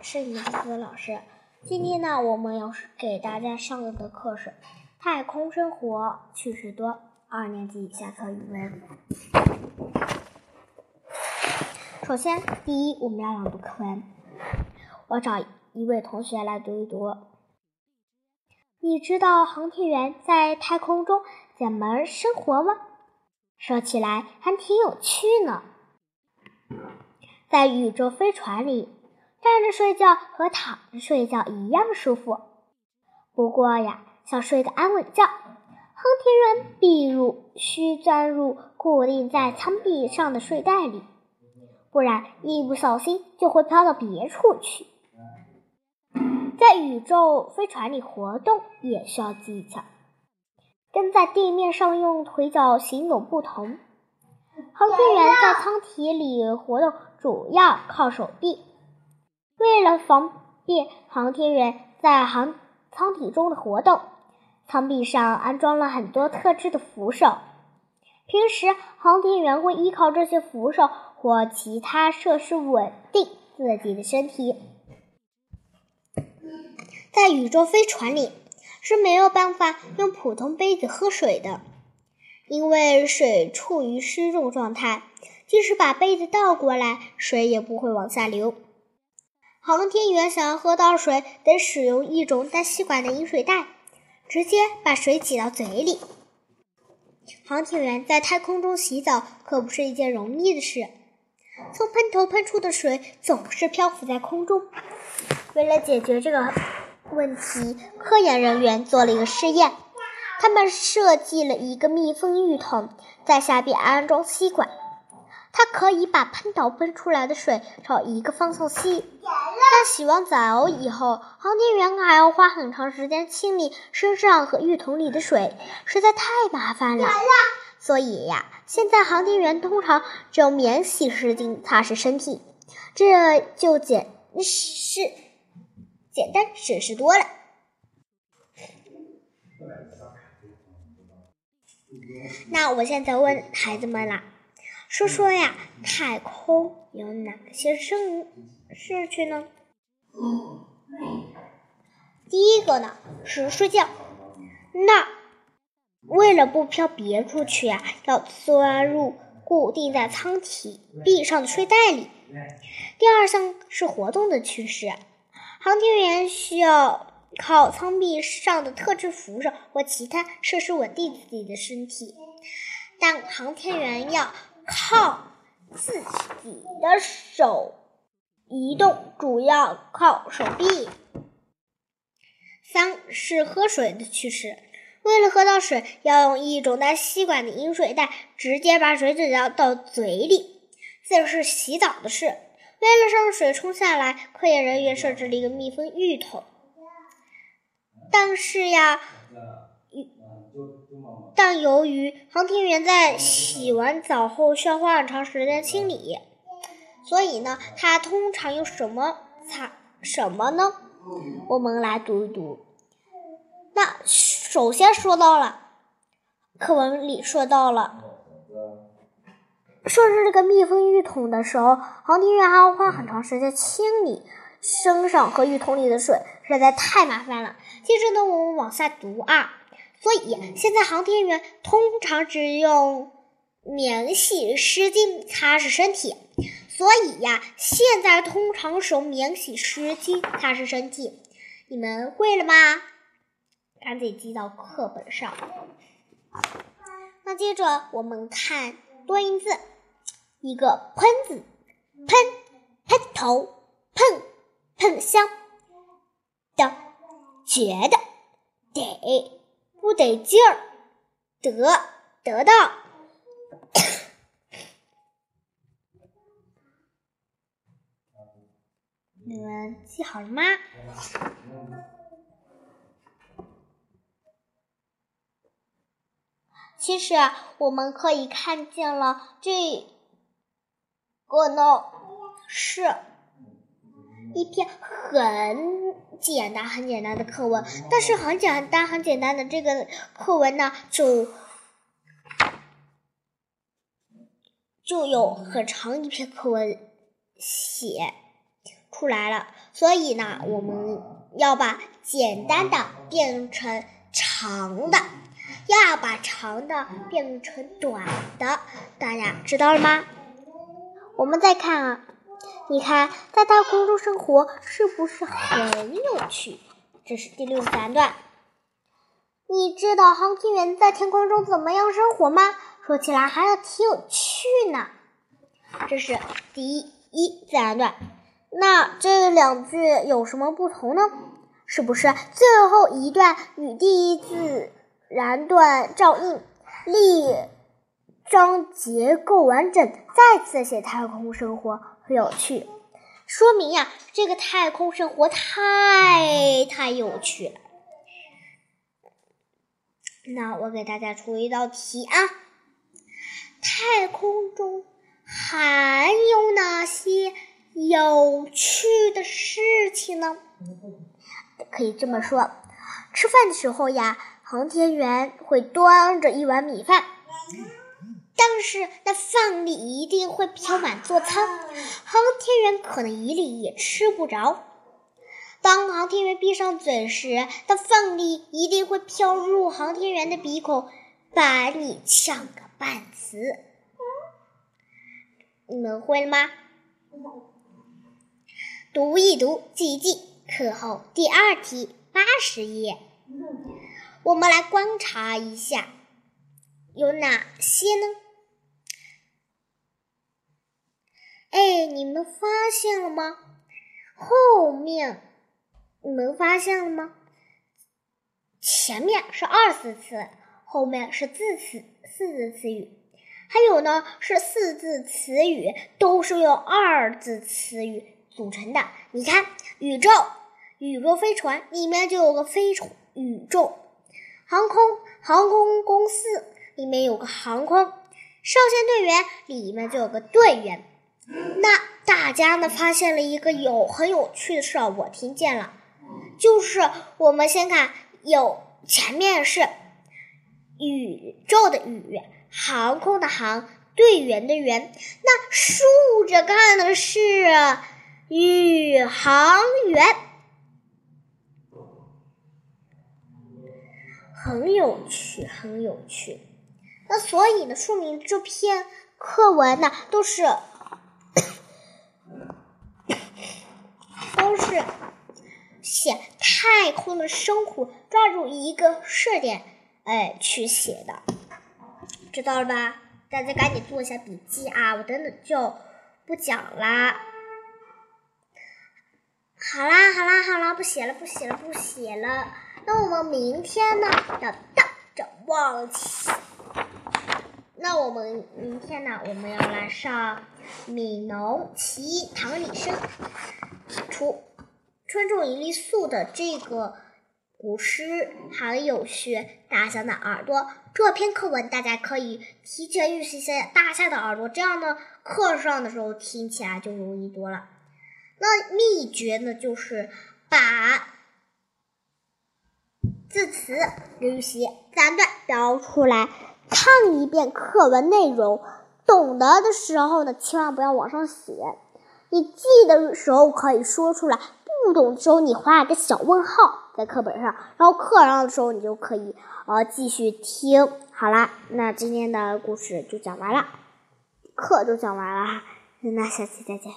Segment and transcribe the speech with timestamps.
[0.00, 1.18] 是李子老师。
[1.62, 4.50] 今天呢，我们要给大家上的课是
[4.98, 6.90] 《太空生活趣事多》
[7.28, 8.82] 二年级下册语文。
[12.04, 14.02] 首先，第一，我们要朗读课文。
[15.08, 17.16] 我找一位同学来读一读。
[18.80, 21.20] 你知道航天员在太空中
[21.58, 22.74] 怎么生活吗？
[23.58, 25.62] 说起来还挺有趣呢。
[27.48, 28.95] 在宇宙飞船里，
[29.46, 32.40] 站着睡觉和躺着睡觉一样舒服。
[33.32, 37.14] 不过呀，想睡个安稳觉，航天员必
[37.54, 41.04] 须钻入固定在舱壁上的睡袋里，
[41.92, 44.84] 不然一不小心就会飘到别处去。
[46.58, 49.84] 在宇宙飞船里活动也需要技巧，
[50.92, 53.78] 跟在地面上用腿脚行走不同。
[54.72, 58.58] 航天员在舱体里活动主要靠手臂。
[59.58, 60.32] 为了方
[60.66, 62.54] 便航天员在航
[62.92, 64.00] 舱体中的活动，
[64.68, 67.38] 舱壁上安装了很多特制的扶手。
[68.26, 74.54] 平时，航天员会依靠这些扶手或其他设施稳定自己的身体。
[77.12, 78.30] 在宇宙飞船里
[78.82, 81.62] 是没有办法用普通杯子喝水的，
[82.48, 85.02] 因为水处于失重状态，
[85.46, 88.52] 即使把杯子倒过来，水也不会往下流。
[89.66, 93.66] 航天员想要喝到水，得使用一种带吸管的饮水袋，
[94.28, 95.98] 直接把水挤到嘴里。
[97.48, 100.86] 航天员在太空中洗澡可不是一件容易的事，
[101.74, 104.62] 从喷头喷出的水总是漂浮在空中。
[105.54, 106.54] 为了解决这个，
[107.10, 109.72] 问题，科研人员做了一个试验。
[110.38, 112.88] 他们设计了一个密封浴桶，
[113.24, 114.70] 在下边安装吸管，
[115.50, 119.04] 它可以把喷头喷出来的水朝一个方向吸。
[119.78, 127.06] 但洗完澡以后，航天员还要花很长时间清理身上和浴桶里的水，实在太麻烦了。
[127.78, 132.40] 所以呀，现在航天员通常只用免洗湿巾擦拭身体，
[132.94, 134.10] 这就简
[134.42, 135.02] 是。
[136.10, 137.26] 简单省事多了。
[142.48, 144.24] 那我现在问孩子们啦，
[144.88, 145.54] 说说呀，
[145.84, 148.26] 太空有哪些生
[148.74, 149.44] 事情呢？
[152.28, 153.88] 第一个呢是睡觉，
[154.72, 155.06] 那
[156.02, 162.08] 为了不飘别处去呀，要钻入固定在舱体壁上的睡袋里。
[162.98, 164.92] 第二项是活动的趋势。
[165.60, 172.14] 航天员需要靠舱壁上的特制扶手或其他设施稳定自己的身体，
[172.98, 174.32] 但航天员要
[174.66, 175.26] 靠
[175.74, 176.00] 自
[176.42, 177.74] 己的手
[178.48, 180.88] 移动，主要靠手臂。
[182.62, 184.56] 三是喝水的趋势，
[185.02, 190.60] 为了喝到水，要用一种带吸管的饮水袋，直接把水嘴到到嘴里。
[191.04, 192.26] 四是洗澡的事。
[192.26, 196.44] 为了让水冲下来，科研人员设置了一个密封浴桶。
[198.12, 199.00] 但是呀，
[201.34, 206.18] 但由于航天员在洗完澡后需要花很长时间清理，
[207.06, 209.18] 所以呢，它通常用什么
[209.48, 209.72] 擦
[210.02, 210.74] 什么呢？
[211.48, 212.66] 我们来读一读。
[213.74, 215.60] 那首先说到了，
[216.58, 218.02] 课文里说到了。
[219.86, 224.24] 设置这个密封浴桶的时候，航天员还要花很长时间清理
[224.60, 227.54] 身上和浴桶里的水，实在太麻烦了。
[227.84, 229.52] 接着呢，我们往下读啊。
[230.00, 233.12] 所以现在航天员通常只用
[233.62, 236.16] 棉洗湿巾擦拭身体。
[236.76, 241.22] 所以呀，现在通常使用免洗湿巾擦拭身体。
[241.68, 242.52] 你们会了吗？
[243.80, 245.32] 赶紧记到课本上。
[247.24, 248.76] 那接着我们看
[249.06, 249.46] 多音字。
[250.42, 251.44] 一个喷字，
[252.06, 252.18] 喷
[252.86, 254.22] 喷头，喷
[254.76, 255.26] 喷香
[256.56, 256.76] 的，
[257.46, 257.96] 觉得
[258.74, 259.40] 得
[259.80, 260.60] 不得劲儿，
[261.40, 261.50] 得
[262.22, 262.52] 得到，
[269.28, 270.42] 你们记好了吗？
[276.78, 277.14] 其实
[277.58, 279.86] 我们可以看见了这。
[281.28, 281.82] 个呢
[282.46, 282.82] 是
[284.32, 291.26] 一篇很简单、很简单的课文，但是很简单、很简单的这个课文呢，就
[294.84, 296.78] 就有很长一篇课文
[297.36, 298.14] 写
[298.98, 299.46] 出来了。
[299.72, 301.02] 所以呢，我们
[301.36, 302.78] 要把简单的
[303.10, 304.98] 变成长的，
[305.66, 308.04] 要把长的变成短
[308.38, 308.60] 的，
[308.98, 310.04] 大家知道了吗？
[311.16, 312.00] 我们再看啊，
[312.68, 316.58] 你看在太空中生活是不是很有趣？
[317.04, 318.14] 这是第六十三段。
[319.48, 322.42] 你知道航天员在天空中怎么样生活吗？
[322.86, 324.86] 说起来还挺有趣呢。
[325.88, 326.18] 这是
[326.54, 327.94] 第一自然段。
[328.58, 329.76] 那这两句
[330.06, 331.02] 有什么不同呢？
[331.66, 334.72] 是不是最后一段与第一自
[335.08, 336.40] 然段照应，
[336.86, 337.34] 立
[338.30, 342.66] 章结构完整，再次写太空生活很有趣，
[343.26, 347.54] 说明呀，这个太空生活太太有趣了。
[350.34, 352.16] 那我给大家出一道题啊，
[353.60, 354.84] 太空中
[355.24, 357.32] 还有哪些
[357.76, 359.60] 有趣的事
[359.92, 360.38] 情呢？
[361.70, 362.50] 可以这么说，
[363.12, 367.04] 吃饭的时候呀，航天员会端着一碗米饭，
[368.34, 374.64] 但是那饭里一定会飘满座舱，航天员可能一粒也吃不着。
[375.60, 380.88] 当航天员闭上嘴时，那饭粒一定会飘入航天员的鼻孔，
[381.34, 383.36] 把你呛个半死。
[385.66, 386.50] 你们会了吗？
[388.96, 390.24] 读一读，记一记。
[390.48, 392.96] 课后第二题，八十页，
[394.22, 395.88] 我们来观察一下
[396.94, 398.06] 有哪些呢？
[401.50, 403.36] 哎，你们发现了吗？
[404.14, 405.20] 后面。
[406.02, 407.12] 你们发现了吗？
[408.62, 410.26] 前面是二字词，
[410.64, 412.88] 后面是字词四字词语，
[413.50, 418.80] 还有呢是四字词语，都是用二字词语组成的。
[419.12, 419.46] 你看，
[419.78, 420.10] 宇宙，
[420.78, 423.78] 宇宙飞船里面就有个飞船，宇宙，
[424.46, 426.44] 航空，航空公司
[426.74, 430.84] 里面有个航空，少先队员里面就有个队员。
[431.56, 435.72] 那大家呢发现了一个有很有趣的事儿，我听见了。
[436.38, 437.92] 就是我们先看，
[438.22, 439.66] 有前面是
[440.78, 444.92] 宇宙的宇，航空的航，队员的员，
[445.24, 445.82] 那竖
[446.28, 447.18] 着看的是
[448.28, 450.04] 宇航员，
[454.34, 456.40] 很有趣，很有趣。
[457.08, 458.84] 那所以呢，说明这篇
[459.18, 460.42] 课文呢都是
[464.36, 464.82] 都是。
[465.82, 469.62] 写太空的生活，抓住一个试点，
[470.02, 471.22] 哎，去写的，
[472.32, 472.96] 知道了吧？
[473.30, 474.96] 大家赶紧做一下笔记啊！
[474.96, 475.76] 我等等就
[476.26, 477.20] 不讲啦。
[479.58, 482.46] 好啦，好啦，好啦，不写了，不写了，不写了。
[482.84, 484.06] 那我们明天呢？
[484.40, 485.90] 要大展望。
[487.76, 489.20] 那我们明天呢？
[489.26, 490.42] 我们要来上
[490.90, 492.94] 《悯农其一唐李生》
[494.10, 494.44] 出。
[495.06, 496.96] 春种一粒粟的这个
[497.56, 498.04] 古诗
[498.52, 507.68] 还有学，大象的耳朵这篇课文大家可以提前预习一下大象的耳朵，这样呢课上的时候听起来就容易多了。
[508.38, 510.10] 那秘诀呢就是
[510.48, 510.58] 把
[513.28, 513.74] 字词
[514.18, 516.28] 预习三段标出来，
[516.68, 518.62] 看一遍课文内容，
[519.06, 521.52] 懂得的时候呢千万不要往上写，
[522.30, 524.38] 你记的时候可以说出来。
[524.84, 529.34] 不懂的时候，你画一个小问号在课本上，然后课上的时候你就可以
[529.66, 530.88] 呃继续听。
[531.10, 533.66] 好啦，那今天的故事就讲完了，
[534.54, 535.62] 课就讲完了，
[536.02, 536.92] 那下期再见。